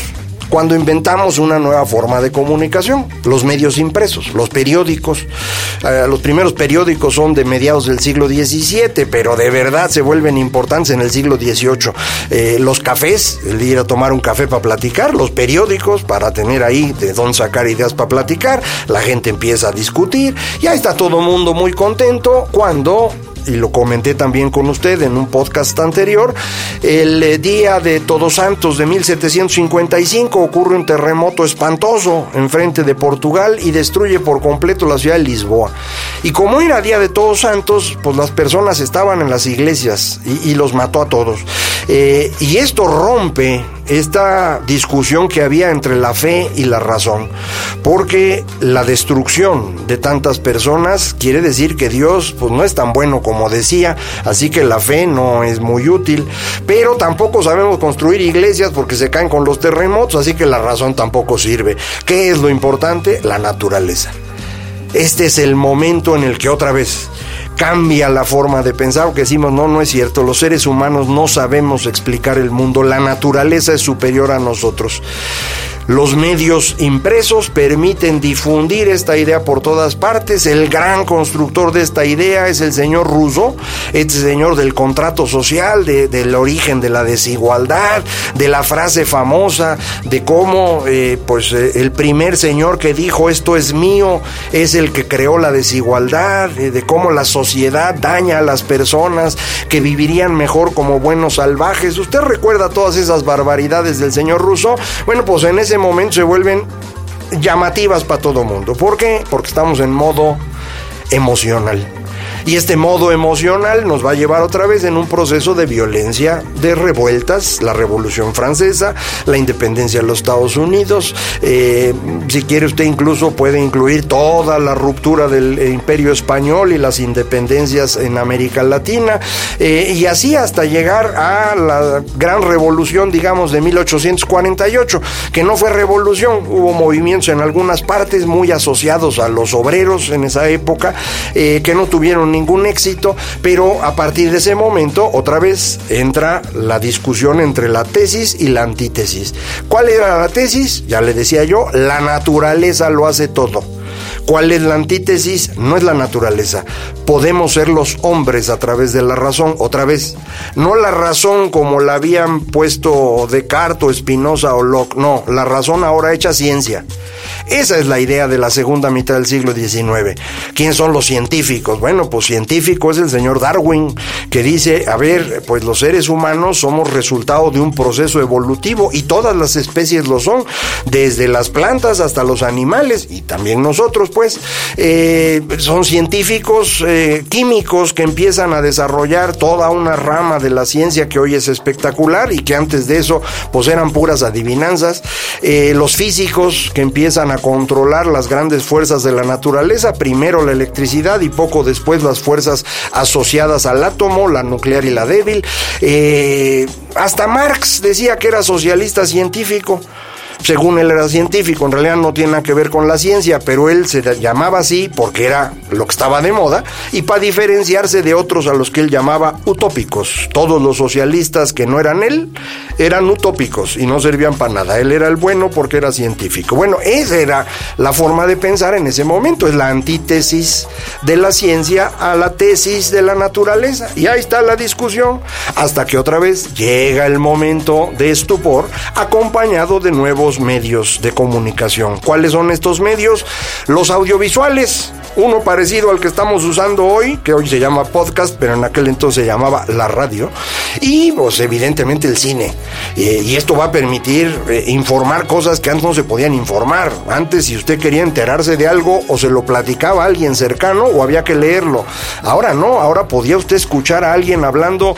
cuando 0.49 0.75
inventamos 0.75 1.37
una 1.37 1.59
nueva 1.59 1.85
forma 1.85 2.21
de 2.21 2.31
comunicación, 2.31 3.07
los 3.23 3.43
medios 3.43 3.77
impresos, 3.77 4.33
los 4.33 4.49
periódicos. 4.49 5.25
Eh, 5.83 6.05
los 6.09 6.19
primeros 6.19 6.53
periódicos 6.53 7.15
son 7.15 7.33
de 7.33 7.45
mediados 7.45 7.85
del 7.85 7.99
siglo 7.99 8.27
XVII, 8.27 9.05
pero 9.09 9.35
de 9.35 9.49
verdad 9.49 9.89
se 9.89 10.01
vuelven 10.01 10.37
importantes 10.37 10.91
en 10.91 11.01
el 11.01 11.11
siglo 11.11 11.37
XVIII. 11.37 11.91
Eh, 12.31 12.57
los 12.59 12.79
cafés, 12.79 13.39
el 13.45 13.61
ir 13.61 13.77
a 13.77 13.83
tomar 13.83 14.11
un 14.11 14.19
café 14.19 14.47
para 14.47 14.61
platicar, 14.61 15.13
los 15.13 15.31
periódicos 15.31 16.03
para 16.03 16.31
tener 16.31 16.63
ahí 16.63 16.93
de 16.93 17.13
dónde 17.13 17.37
sacar 17.37 17.67
ideas 17.67 17.93
para 17.93 18.09
platicar, 18.09 18.61
la 18.87 19.01
gente 19.01 19.29
empieza 19.29 19.69
a 19.69 19.71
discutir, 19.71 20.35
y 20.61 20.67
ahí 20.67 20.75
está 20.75 20.95
todo 20.95 21.21
mundo 21.21 21.53
muy 21.53 21.73
contento 21.73 22.47
cuando 22.51 23.13
y 23.47 23.51
lo 23.51 23.71
comenté 23.71 24.15
también 24.15 24.49
con 24.49 24.69
usted 24.69 25.01
en 25.01 25.17
un 25.17 25.27
podcast 25.27 25.79
anterior, 25.79 26.33
el 26.81 27.21
eh, 27.21 27.37
día 27.37 27.79
de 27.79 27.99
Todos 27.99 28.35
Santos 28.35 28.77
de 28.77 28.85
1755 28.85 30.39
ocurre 30.39 30.75
un 30.75 30.85
terremoto 30.85 31.45
espantoso 31.45 32.27
enfrente 32.33 32.83
de 32.83 32.95
Portugal 32.95 33.57
y 33.61 33.71
destruye 33.71 34.19
por 34.19 34.41
completo 34.41 34.85
la 34.85 34.97
ciudad 34.97 35.17
de 35.17 35.23
Lisboa. 35.23 35.71
Y 36.23 36.31
como 36.31 36.61
era 36.61 36.81
día 36.81 36.99
de 36.99 37.09
Todos 37.09 37.41
Santos, 37.41 37.97
pues 38.03 38.15
las 38.15 38.31
personas 38.31 38.79
estaban 38.79 39.21
en 39.21 39.29
las 39.29 39.45
iglesias 39.45 40.19
y, 40.25 40.55
los 40.59 40.73
mató 40.73 41.01
a 41.01 41.07
todos. 41.07 41.39
Eh, 41.87 42.33
y 42.39 42.57
esto 42.57 42.85
rompe 42.85 43.63
esta 43.89 44.61
discusión 44.65 45.27
que 45.27 45.41
había 45.41 45.71
entre 45.71 45.95
la 45.95 46.13
fe 46.13 46.49
y 46.55 46.65
la 46.65 46.79
razón, 46.79 47.27
porque 47.83 48.45
la 48.61 48.83
destrucción 48.83 49.87
de 49.87 49.97
tantas 49.97 50.39
personas 50.39 51.15
quiere 51.17 51.41
decir 51.41 51.75
que 51.75 51.89
Dios 51.89 52.35
pues 52.37 52.51
no 52.51 52.63
es 52.63 52.75
tan 52.75 52.93
bueno 52.93 53.21
como 53.21 53.49
decía, 53.49 53.97
así 54.25 54.49
que 54.49 54.63
la 54.63 54.79
fe 54.79 55.07
no 55.07 55.43
es 55.43 55.59
muy 55.59 55.89
útil, 55.89 56.27
pero 56.65 56.95
tampoco 56.95 57.41
sabemos 57.41 57.79
construir 57.79 58.21
iglesias 58.21 58.71
porque 58.73 58.95
se 58.95 59.09
caen 59.09 59.29
con 59.29 59.43
los 59.43 59.59
terremotos, 59.59 60.21
así 60.21 60.35
que 60.35 60.45
la 60.45 60.59
razón 60.59 60.93
tampoco 60.93 61.37
sirve. 61.37 61.75
¿Qué 62.05 62.29
es 62.29 62.37
lo 62.37 62.49
importante? 62.49 63.21
La 63.23 63.39
naturaleza. 63.39 64.11
Este 64.93 65.25
es 65.25 65.37
el 65.37 65.55
momento 65.55 66.15
en 66.15 66.23
el 66.23 66.37
que 66.37 66.49
otra 66.49 66.71
vez 66.71 67.09
cambia 67.59 68.07
la 68.07 68.23
forma 68.23 68.63
de 68.63 68.73
pensar, 68.73 69.07
porque 69.07 69.21
decimos, 69.21 69.51
no, 69.51 69.67
no 69.67 69.81
es 69.81 69.89
cierto, 69.89 70.23
los 70.23 70.39
seres 70.39 70.65
humanos 70.65 71.09
no 71.09 71.27
sabemos 71.27 71.87
explicar 71.87 72.37
el 72.37 72.51
mundo, 72.51 72.83
la 72.83 73.01
naturaleza 73.01 73.73
es 73.73 73.81
superior 73.81 74.31
a 74.31 74.39
nosotros. 74.39 75.03
Los 75.89 76.15
medios 76.15 76.75
impresos 76.77 77.49
permiten 77.49 78.21
difundir 78.21 78.87
esta 78.89 79.17
idea 79.17 79.43
por 79.43 79.59
todas 79.61 79.95
partes. 79.95 80.45
El 80.45 80.69
gran 80.69 81.03
constructor 81.03 81.71
de 81.71 81.81
esta 81.81 82.05
idea 82.05 82.47
es 82.47 82.61
el 82.61 82.73
señor 82.73 83.07
Rousseau, 83.07 83.55
este 83.91 84.13
señor 84.19 84.55
del 84.55 84.75
contrato 84.75 85.25
social, 85.25 85.85
del 85.85 86.35
origen 86.35 86.79
de 86.79 86.91
la 86.91 87.03
desigualdad, 87.03 88.03
de 88.35 88.47
la 88.47 88.61
frase 88.61 89.03
famosa 89.03 89.79
de 90.03 90.23
cómo 90.23 90.83
eh, 90.85 91.17
pues, 91.25 91.51
eh, 91.53 91.71
el 91.81 91.91
primer 91.91 92.37
señor 92.37 92.77
que 92.77 92.93
dijo 92.93 93.27
esto 93.27 93.57
es 93.57 93.73
mío 93.73 94.21
es 94.51 94.75
el 94.75 94.91
que 94.91 95.07
creó 95.07 95.39
la 95.39 95.51
desigualdad, 95.51 96.51
eh, 96.59 96.69
de 96.69 96.83
cómo 96.83 97.09
la 97.09 97.25
sociedad 97.25 97.95
daña 97.95 98.37
a 98.37 98.43
las 98.43 98.61
personas 98.61 99.39
que 99.69 99.81
vivirían 99.81 100.35
mejor 100.35 100.75
como 100.75 100.99
buenos 100.99 101.35
salvajes. 101.35 101.97
¿Usted 101.97 102.19
recuerda 102.19 102.69
todas 102.69 102.95
esas 102.95 103.25
barbaridades 103.25 103.97
del 103.97 104.13
señor 104.13 104.39
Rousseau? 104.39 104.75
Bueno, 105.07 105.25
pues 105.25 105.45
en 105.45 105.57
ese 105.57 105.78
momento 105.79 106.13
se 106.13 106.23
vuelven 106.23 106.63
llamativas 107.39 108.03
para 108.03 108.21
todo 108.21 108.43
mundo. 108.43 108.73
¿Por 108.73 108.97
qué? 108.97 109.23
Porque 109.29 109.47
estamos 109.47 109.79
en 109.79 109.91
modo 109.91 110.37
emocional. 111.11 111.98
Y 112.45 112.55
este 112.55 112.75
modo 112.75 113.11
emocional 113.11 113.87
nos 113.87 114.05
va 114.05 114.11
a 114.11 114.15
llevar 114.15 114.41
otra 114.41 114.65
vez 114.65 114.83
en 114.83 114.97
un 114.97 115.07
proceso 115.07 115.53
de 115.53 115.65
violencia, 115.65 116.43
de 116.61 116.75
revueltas, 116.75 117.61
la 117.61 117.73
Revolución 117.73 118.33
Francesa, 118.33 118.95
la 119.25 119.37
independencia 119.37 120.01
de 120.01 120.07
los 120.07 120.19
Estados 120.19 120.57
Unidos, 120.57 121.15
eh, 121.41 121.93
si 122.27 122.43
quiere 122.43 122.65
usted 122.65 122.85
incluso 122.85 123.31
puede 123.31 123.59
incluir 123.59 124.07
toda 124.07 124.59
la 124.59 124.75
ruptura 124.75 125.27
del 125.27 125.71
Imperio 125.71 126.11
Español 126.11 126.73
y 126.73 126.77
las 126.77 126.99
independencias 126.99 127.95
en 127.97 128.17
América 128.17 128.63
Latina, 128.63 129.19
eh, 129.59 129.93
y 129.95 130.05
así 130.05 130.35
hasta 130.35 130.65
llegar 130.65 131.15
a 131.15 131.55
la 131.55 132.03
gran 132.17 132.41
revolución, 132.41 133.11
digamos, 133.11 133.51
de 133.51 133.61
1848, 133.61 135.01
que 135.31 135.43
no 135.43 135.57
fue 135.57 135.71
revolución, 135.71 136.45
hubo 136.47 136.73
movimientos 136.73 137.29
en 137.29 137.41
algunas 137.41 137.81
partes 137.81 138.25
muy 138.25 138.51
asociados 138.51 139.19
a 139.19 139.29
los 139.29 139.53
obreros 139.53 140.09
en 140.09 140.23
esa 140.23 140.49
época, 140.49 140.93
eh, 141.35 141.61
que 141.63 141.75
no 141.75 141.85
tuvieron 141.87 142.28
ningún 142.31 142.65
éxito, 142.65 143.15
pero 143.41 143.83
a 143.83 143.95
partir 143.95 144.31
de 144.31 144.37
ese 144.37 144.55
momento 144.55 145.09
otra 145.11 145.39
vez 145.39 145.79
entra 145.89 146.41
la 146.53 146.79
discusión 146.79 147.41
entre 147.41 147.69
la 147.69 147.83
tesis 147.83 148.35
y 148.39 148.49
la 148.49 148.63
antítesis. 148.63 149.33
¿Cuál 149.67 149.89
era 149.89 150.17
la 150.19 150.29
tesis? 150.29 150.85
Ya 150.87 151.01
le 151.01 151.13
decía 151.13 151.43
yo, 151.43 151.67
la 151.73 152.01
naturaleza 152.01 152.89
lo 152.89 153.07
hace 153.07 153.27
todo. 153.27 153.63
¿Cuál 154.25 154.51
es 154.51 154.61
la 154.61 154.75
antítesis? 154.75 155.57
No 155.57 155.75
es 155.75 155.83
la 155.83 155.93
naturaleza. 155.93 156.63
Podemos 157.05 157.53
ser 157.53 157.67
los 157.67 157.97
hombres 158.01 158.49
a 158.49 158.59
través 158.59 158.93
de 158.93 159.01
la 159.01 159.15
razón, 159.15 159.55
otra 159.57 159.85
vez. 159.85 160.15
No 160.55 160.75
la 160.75 160.91
razón 160.91 161.49
como 161.49 161.79
la 161.79 161.95
habían 161.95 162.41
puesto 162.41 163.27
Descartes 163.29 163.83
o 163.83 163.93
Spinoza 163.93 164.53
o 164.53 164.61
Locke, 164.61 164.95
no, 164.97 165.23
la 165.27 165.45
razón 165.45 165.83
ahora 165.83 166.13
hecha 166.13 166.33
ciencia. 166.33 166.85
Esa 167.47 167.77
es 167.77 167.87
la 167.87 167.99
idea 167.99 168.27
de 168.27 168.37
la 168.37 168.49
segunda 168.49 168.89
mitad 168.89 169.15
del 169.15 169.25
siglo 169.25 169.53
XIX. 169.53 170.19
¿Quién 170.53 170.73
son 170.73 170.93
los 170.93 171.05
científicos? 171.05 171.79
Bueno, 171.79 172.09
pues 172.09 172.25
científico 172.25 172.91
es 172.91 172.97
el 172.97 173.09
señor 173.09 173.39
Darwin, 173.39 173.93
que 174.29 174.43
dice, 174.43 174.85
a 174.87 174.97
ver, 174.97 175.43
pues 175.47 175.63
los 175.63 175.79
seres 175.79 176.09
humanos 176.09 176.59
somos 176.59 176.91
resultado 176.91 177.51
de 177.51 177.59
un 177.59 177.73
proceso 177.73 178.19
evolutivo 178.19 178.89
y 178.93 179.03
todas 179.03 179.35
las 179.35 179.55
especies 179.55 180.07
lo 180.07 180.19
son, 180.19 180.43
desde 180.85 181.27
las 181.27 181.49
plantas 181.49 181.99
hasta 181.99 182.23
los 182.23 182.43
animales 182.43 183.07
y 183.09 183.21
también 183.21 183.61
nosotros, 183.61 184.09
pues, 184.09 184.39
eh, 184.77 185.41
son 185.57 185.83
científicos 185.83 186.83
eh, 186.85 187.25
químicos 187.29 187.93
que 187.93 188.03
empiezan 188.03 188.53
a 188.53 188.61
desarrollar 188.61 189.35
toda 189.35 189.69
una 189.69 189.95
rama 189.95 190.39
de 190.39 190.49
la 190.49 190.65
ciencia 190.65 191.09
que 191.09 191.19
hoy 191.19 191.35
es 191.35 191.47
espectacular 191.47 192.31
y 192.31 192.39
que 192.39 192.55
antes 192.55 192.87
de 192.87 192.97
eso, 192.97 193.21
pues 193.51 193.67
eran 193.67 193.91
puras 193.91 194.23
adivinanzas. 194.23 195.01
Eh, 195.41 195.73
los 195.75 195.95
físicos 195.95 196.71
que 196.73 196.81
empiezan 196.81 197.18
a 197.19 197.37
controlar 197.37 198.07
las 198.07 198.27
grandes 198.29 198.63
fuerzas 198.63 199.03
de 199.03 199.11
la 199.11 199.23
naturaleza, 199.23 199.93
primero 199.93 200.45
la 200.45 200.53
electricidad 200.53 201.19
y 201.21 201.29
poco 201.29 201.63
después 201.63 202.01
las 202.01 202.19
fuerzas 202.19 202.65
asociadas 202.91 203.65
al 203.65 203.83
átomo, 203.83 204.27
la 204.27 204.43
nuclear 204.43 204.85
y 204.85 204.91
la 204.91 205.05
débil. 205.05 205.45
Eh, 205.81 206.65
hasta 206.95 207.27
Marx 207.27 207.81
decía 207.81 208.17
que 208.17 208.29
era 208.29 208.41
socialista 208.41 209.05
científico 209.05 209.81
según 210.43 210.79
él 210.79 210.89
era 210.89 211.07
científico, 211.07 211.65
en 211.65 211.71
realidad 211.71 211.97
no 211.97 212.13
tiene 212.13 212.31
nada 212.31 212.43
que 212.43 212.53
ver 212.53 212.69
con 212.69 212.87
la 212.87 212.97
ciencia, 212.97 213.39
pero 213.39 213.69
él 213.69 213.87
se 213.87 214.01
llamaba 214.19 214.59
así 214.59 214.89
porque 214.93 215.25
era 215.25 215.53
lo 215.71 215.85
que 215.85 215.91
estaba 215.91 216.21
de 216.21 216.31
moda 216.31 216.63
y 216.91 217.03
para 217.03 217.19
diferenciarse 217.19 218.01
de 218.01 218.13
otros 218.13 218.47
a 218.47 218.53
los 218.53 218.71
que 218.71 218.81
él 218.81 218.89
llamaba 218.89 219.39
utópicos. 219.45 220.29
Todos 220.33 220.61
los 220.61 220.77
socialistas 220.77 221.53
que 221.53 221.65
no 221.65 221.79
eran 221.79 222.03
él 222.03 222.29
eran 222.77 223.09
utópicos 223.09 223.77
y 223.77 223.85
no 223.85 223.99
servían 223.99 224.35
para 224.35 224.53
nada. 224.53 224.79
Él 224.79 224.91
era 224.91 225.07
el 225.07 225.17
bueno 225.17 225.49
porque 225.49 225.77
era 225.77 225.91
científico. 225.91 226.55
Bueno, 226.55 226.77
esa 226.83 227.17
era 227.17 227.45
la 227.77 227.93
forma 227.93 228.25
de 228.25 228.37
pensar 228.37 228.73
en 228.75 228.87
ese 228.87 229.03
momento, 229.03 229.47
es 229.47 229.55
la 229.55 229.69
antítesis 229.69 230.67
de 231.01 231.17
la 231.17 231.31
ciencia 231.31 231.91
a 231.99 232.15
la 232.15 232.33
tesis 232.33 232.91
de 232.91 233.01
la 233.01 233.15
naturaleza. 233.15 233.89
Y 233.95 234.07
ahí 234.07 234.19
está 234.19 234.41
la 234.41 234.55
discusión 234.55 235.21
hasta 235.55 235.85
que 235.85 235.97
otra 235.97 236.19
vez 236.19 236.53
llega 236.53 237.05
el 237.05 237.19
momento 237.19 237.89
de 237.97 238.11
estupor 238.11 238.69
acompañado 238.95 239.79
de 239.79 239.91
nuevos 239.91 240.28
medios 240.37 240.99
de 241.01 241.13
comunicación. 241.13 241.99
¿Cuáles 242.03 242.33
son 242.33 242.51
estos 242.51 242.81
medios? 242.81 243.25
Los 243.67 243.89
audiovisuales. 243.89 244.91
Uno 245.15 245.39
parecido 245.39 245.89
al 245.91 245.99
que 245.99 246.09
estamos 246.09 246.43
usando 246.43 246.85
hoy, 246.85 247.17
que 247.23 247.33
hoy 247.33 247.47
se 247.47 247.59
llama 247.59 247.85
podcast, 247.85 248.35
pero 248.37 248.53
en 248.53 248.63
aquel 248.63 248.87
entonces 248.87 249.23
se 249.23 249.27
llamaba 249.27 249.65
la 249.69 249.87
radio. 249.87 250.29
Y 250.81 251.13
pues 251.13 251.39
evidentemente 251.39 252.07
el 252.07 252.17
cine. 252.17 252.53
y 252.95 253.35
esto 253.35 253.55
va 253.55 253.65
a 253.65 253.71
permitir 253.71 254.37
eh, 254.49 254.65
informar 254.67 255.25
cosas 255.25 255.59
que 255.59 255.69
antes 255.69 255.83
no 255.83 255.93
se 255.93 256.03
podían 256.03 256.33
informar. 256.33 256.91
Antes 257.09 257.45
si 257.45 257.55
usted 257.55 257.79
quería 257.79 258.03
enterarse 258.03 258.57
de 258.57 258.67
algo 258.67 259.01
o 259.07 259.17
se 259.17 259.29
lo 259.29 259.45
platicaba 259.45 260.03
a 260.03 260.07
alguien 260.07 260.35
cercano 260.35 260.85
o 260.85 261.03
había 261.03 261.23
que 261.23 261.35
leerlo. 261.35 261.85
Ahora 262.23 262.53
no, 262.53 262.79
ahora 262.79 263.07
podía 263.07 263.37
usted 263.37 263.55
escuchar 263.55 264.03
a 264.03 264.13
alguien 264.13 264.43
hablando 264.43 264.95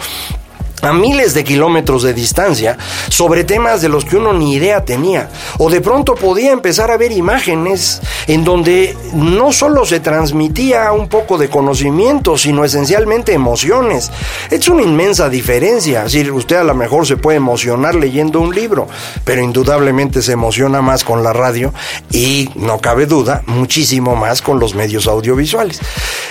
a 0.81 0.93
miles 0.93 1.33
de 1.33 1.43
kilómetros 1.43 2.03
de 2.03 2.13
distancia 2.13 2.77
sobre 3.09 3.43
temas 3.43 3.81
de 3.81 3.89
los 3.89 4.05
que 4.05 4.17
uno 4.17 4.33
ni 4.33 4.53
idea 4.53 4.83
tenía. 4.85 5.29
O 5.57 5.69
de 5.69 5.81
pronto 5.81 6.15
podía 6.15 6.51
empezar 6.51 6.91
a 6.91 6.97
ver 6.97 7.11
imágenes 7.11 8.01
en 8.27 8.43
donde 8.43 8.95
no 9.13 9.51
solo 9.51 9.85
se 9.85 9.99
transmitía 9.99 10.91
un 10.91 11.07
poco 11.07 11.37
de 11.37 11.49
conocimiento, 11.49 12.37
sino 12.37 12.63
esencialmente 12.63 13.33
emociones. 13.33 14.11
Es 14.49 14.67
una 14.67 14.83
inmensa 14.83 15.29
diferencia. 15.29 16.05
Es 16.05 16.13
decir, 16.13 16.31
usted 16.31 16.57
a 16.57 16.63
lo 16.63 16.75
mejor 16.75 17.05
se 17.05 17.17
puede 17.17 17.37
emocionar 17.37 17.95
leyendo 17.95 18.39
un 18.39 18.53
libro, 18.53 18.87
pero 19.25 19.41
indudablemente 19.41 20.21
se 20.21 20.33
emociona 20.33 20.81
más 20.81 21.03
con 21.03 21.23
la 21.23 21.33
radio 21.33 21.73
y, 22.11 22.49
no 22.55 22.79
cabe 22.79 23.05
duda, 23.05 23.43
muchísimo 23.47 24.15
más 24.15 24.41
con 24.41 24.59
los 24.59 24.75
medios 24.75 25.07
audiovisuales. 25.07 25.79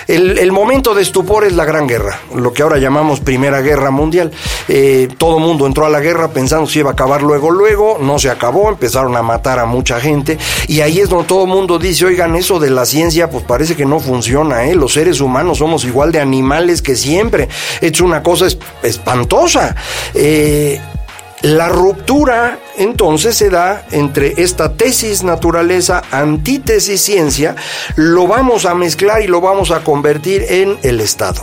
El, 0.07 0.39
el 0.39 0.53
momento 0.53 0.95
de 0.95 1.03
estupor 1.03 1.45
es 1.45 1.53
la 1.53 1.65
Gran 1.65 1.87
Guerra, 1.87 2.21
lo 2.35 2.53
que 2.53 2.63
ahora 2.63 2.79
llamamos 2.79 3.21
Primera 3.21 3.61
Guerra 3.61 3.91
Mundial. 3.91 4.33
Eh, 4.69 5.09
todo 5.19 5.39
el 5.39 5.45
mundo 5.45 5.67
entró 5.67 5.87
a 5.87 5.91
la 5.91 6.01
guerra 6.01 6.29
pensando 6.29 6.67
si 6.67 6.81
iba 6.81 6.91
a 6.91 6.93
acabar 6.93 7.23
luego, 7.23 7.51
luego, 7.51 7.99
no 8.01 8.19
se 8.19 8.31
acabó, 8.31 8.69
empezaron 8.69 9.17
a 9.17 9.23
matar 9.23 9.59
a 9.59 9.67
mucha 9.67 10.01
gente 10.01 10.39
y 10.69 10.81
ahí 10.81 11.01
es 11.01 11.09
donde 11.09 11.27
todo 11.27 11.45
el 11.45 11.51
mundo 11.51 11.79
dice, 11.79 12.05
oigan, 12.05 12.37
eso 12.37 12.59
de 12.59 12.71
la 12.71 12.85
ciencia 12.85 13.31
pues 13.31 13.45
parece 13.45 13.77
que 13.77 13.87
no 13.87 14.01
funciona, 14.01 14.67
¿eh? 14.67 14.75
los 14.75 14.93
seres 14.93 15.21
humanos 15.21 15.59
somos 15.59 15.85
igual 15.85 16.13
de 16.13 16.21
animales 16.21 16.83
que 16.83 16.97
siempre, 16.97 17.49
es 17.81 18.01
una 18.01 18.23
cosa 18.23 18.47
espantosa. 18.83 19.75
Eh, 20.15 20.81
la 21.43 21.71
ruptura 21.71 22.59
entonces 22.77 23.37
se 23.37 23.49
da 23.49 23.87
entre 23.93 24.43
esta 24.43 24.75
tesis 24.75 25.23
naturaleza, 25.23 26.03
antítesis 26.11 27.01
ciencia, 27.01 27.57
lo 27.97 28.27
vamos 28.27 28.67
a 28.67 28.75
mezclar 28.75 29.23
y 29.23 29.27
lo 29.27 29.41
vamos 29.41 29.71
a 29.71 29.83
convertir 29.83 30.45
en 30.49 30.79
el 30.83 31.01
Estado. 31.01 31.43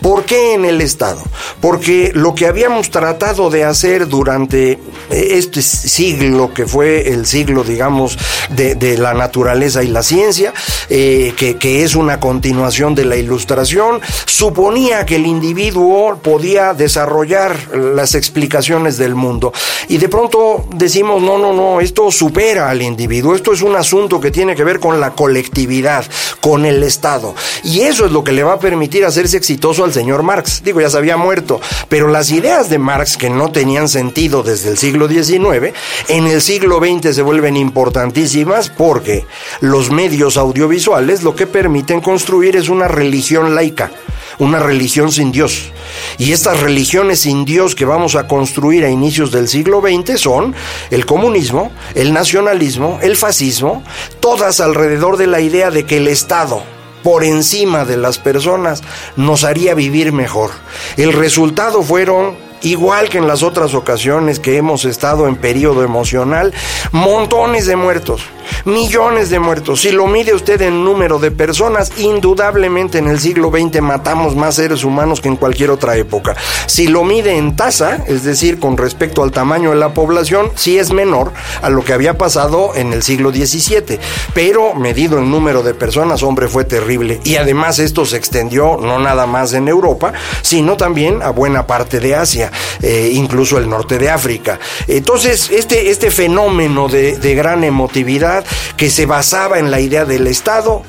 ¿Por 0.00 0.24
qué 0.24 0.54
en 0.54 0.64
el 0.64 0.80
Estado? 0.80 1.22
Porque 1.60 2.12
lo 2.14 2.34
que 2.34 2.46
habíamos 2.46 2.90
tratado 2.90 3.50
de 3.50 3.64
hacer 3.64 4.08
durante 4.08 4.78
este 5.10 5.62
siglo, 5.62 6.52
que 6.52 6.66
fue 6.66 7.08
el 7.12 7.26
siglo, 7.26 7.64
digamos, 7.64 8.18
de, 8.50 8.74
la 8.98 9.14
naturaleza 9.14 9.82
y 9.82 9.88
la 9.88 10.02
ciencia, 10.02 10.52
eh, 10.88 11.34
que, 11.36 11.56
que 11.56 11.82
es 11.82 11.96
una 11.96 12.20
continuación 12.20 12.94
de 12.94 13.04
la 13.04 13.16
ilustración, 13.16 14.00
suponía 14.26 15.04
que 15.06 15.16
el 15.16 15.26
individuo 15.26 16.16
podía 16.22 16.74
desarrollar 16.74 17.74
las 17.74 18.14
explicaciones 18.14 18.96
del 18.98 19.14
mundo. 19.14 19.52
Y 19.88 19.98
de 19.98 20.08
pronto 20.08 20.66
decimos, 20.74 21.22
no, 21.22 21.38
no, 21.38 21.52
no, 21.52 21.80
esto 21.80 22.10
supera 22.10 22.70
al 22.70 22.82
individuo, 22.82 23.34
esto 23.34 23.52
es 23.52 23.62
un 23.62 23.76
asunto 23.76 24.20
que 24.20 24.30
tiene 24.30 24.54
que 24.54 24.64
ver 24.64 24.80
con 24.80 25.00
la 25.00 25.10
colectividad, 25.12 26.04
con 26.40 26.64
el 26.64 26.82
Estado. 26.82 27.34
Y 27.62 27.80
eso 27.80 28.06
es 28.06 28.12
lo 28.12 28.22
que 28.22 28.32
le 28.32 28.42
va 28.42 28.54
a 28.54 28.58
permitir 28.58 29.04
hacerse 29.04 29.36
exitoso 29.36 29.73
al 29.82 29.92
señor 29.92 30.22
Marx. 30.22 30.62
Digo, 30.62 30.80
ya 30.80 30.90
se 30.90 30.98
había 30.98 31.16
muerto, 31.16 31.60
pero 31.88 32.08
las 32.08 32.30
ideas 32.30 32.70
de 32.70 32.78
Marx 32.78 33.16
que 33.16 33.30
no 33.30 33.50
tenían 33.50 33.88
sentido 33.88 34.42
desde 34.42 34.70
el 34.70 34.78
siglo 34.78 35.08
XIX, 35.08 35.74
en 36.08 36.26
el 36.26 36.40
siglo 36.40 36.78
XX 36.78 37.14
se 37.14 37.22
vuelven 37.22 37.56
importantísimas 37.56 38.70
porque 38.70 39.26
los 39.60 39.90
medios 39.90 40.36
audiovisuales 40.36 41.22
lo 41.22 41.34
que 41.34 41.46
permiten 41.46 42.00
construir 42.00 42.56
es 42.56 42.68
una 42.68 42.86
religión 42.86 43.54
laica, 43.54 43.90
una 44.38 44.60
religión 44.60 45.10
sin 45.10 45.32
Dios. 45.32 45.72
Y 46.18 46.32
estas 46.32 46.60
religiones 46.60 47.20
sin 47.20 47.44
Dios 47.44 47.74
que 47.74 47.84
vamos 47.84 48.14
a 48.14 48.28
construir 48.28 48.84
a 48.84 48.90
inicios 48.90 49.32
del 49.32 49.48
siglo 49.48 49.80
XX 49.80 50.20
son 50.20 50.54
el 50.90 51.06
comunismo, 51.06 51.72
el 51.94 52.12
nacionalismo, 52.12 52.98
el 53.02 53.16
fascismo, 53.16 53.82
todas 54.20 54.60
alrededor 54.60 55.16
de 55.16 55.26
la 55.26 55.40
idea 55.40 55.70
de 55.70 55.86
que 55.86 55.96
el 55.96 56.08
Estado, 56.08 56.62
por 57.04 57.22
encima 57.22 57.84
de 57.84 57.98
las 57.98 58.18
personas 58.18 58.82
nos 59.14 59.44
haría 59.44 59.74
vivir 59.74 60.10
mejor. 60.10 60.50
El 60.96 61.12
resultado 61.12 61.82
fueron 61.82 62.36
igual 62.62 63.08
que 63.08 63.18
en 63.18 63.26
las 63.26 63.42
otras 63.42 63.74
ocasiones 63.74 64.40
que 64.40 64.56
hemos 64.56 64.84
estado 64.84 65.28
en 65.28 65.36
periodo 65.36 65.82
emocional, 65.82 66.52
montones 66.92 67.66
de 67.66 67.76
muertos, 67.76 68.22
millones 68.64 69.30
de 69.30 69.38
muertos. 69.38 69.82
Si 69.82 69.90
lo 69.90 70.06
mide 70.06 70.34
usted 70.34 70.60
en 70.62 70.84
número 70.84 71.18
de 71.18 71.30
personas, 71.30 71.92
indudablemente 71.98 72.98
en 72.98 73.08
el 73.08 73.20
siglo 73.20 73.50
XX 73.50 73.80
matamos 73.80 74.36
más 74.36 74.56
seres 74.56 74.84
humanos 74.84 75.20
que 75.20 75.28
en 75.28 75.36
cualquier 75.36 75.70
otra 75.70 75.96
época. 75.96 76.36
Si 76.66 76.86
lo 76.86 77.04
mide 77.04 77.36
en 77.36 77.56
tasa, 77.56 78.04
es 78.06 78.24
decir, 78.24 78.58
con 78.58 78.76
respecto 78.76 79.22
al 79.22 79.32
tamaño 79.32 79.70
de 79.70 79.76
la 79.76 79.94
población, 79.94 80.50
sí 80.54 80.78
es 80.78 80.92
menor 80.92 81.32
a 81.62 81.68
lo 81.68 81.84
que 81.84 81.92
había 81.92 82.18
pasado 82.18 82.72
en 82.74 82.92
el 82.92 83.02
siglo 83.02 83.30
XVII. 83.30 83.98
Pero 84.32 84.74
medido 84.74 85.18
en 85.18 85.30
número 85.30 85.62
de 85.62 85.74
personas, 85.74 86.22
hombre, 86.22 86.48
fue 86.48 86.64
terrible. 86.64 87.20
Y 87.24 87.36
además 87.36 87.78
esto 87.78 88.04
se 88.04 88.16
extendió 88.16 88.78
no 88.80 88.98
nada 88.98 89.26
más 89.26 89.52
en 89.52 89.68
Europa, 89.68 90.12
sino 90.42 90.76
también 90.76 91.22
a 91.22 91.30
buena 91.30 91.66
parte 91.66 92.00
de 92.00 92.14
Asia, 92.14 92.43
eh, 92.82 93.10
incluso 93.12 93.58
el 93.58 93.68
norte 93.68 93.98
de 93.98 94.10
África. 94.10 94.58
Entonces, 94.86 95.50
este, 95.50 95.90
este 95.90 96.10
fenómeno 96.10 96.88
de, 96.88 97.16
de 97.16 97.34
gran 97.34 97.64
emotividad 97.64 98.44
que 98.76 98.90
se 98.90 99.06
basaba 99.06 99.58
en 99.58 99.70
la 99.70 99.80
idea 99.80 100.04
del 100.04 100.26
Estado, 100.26 100.82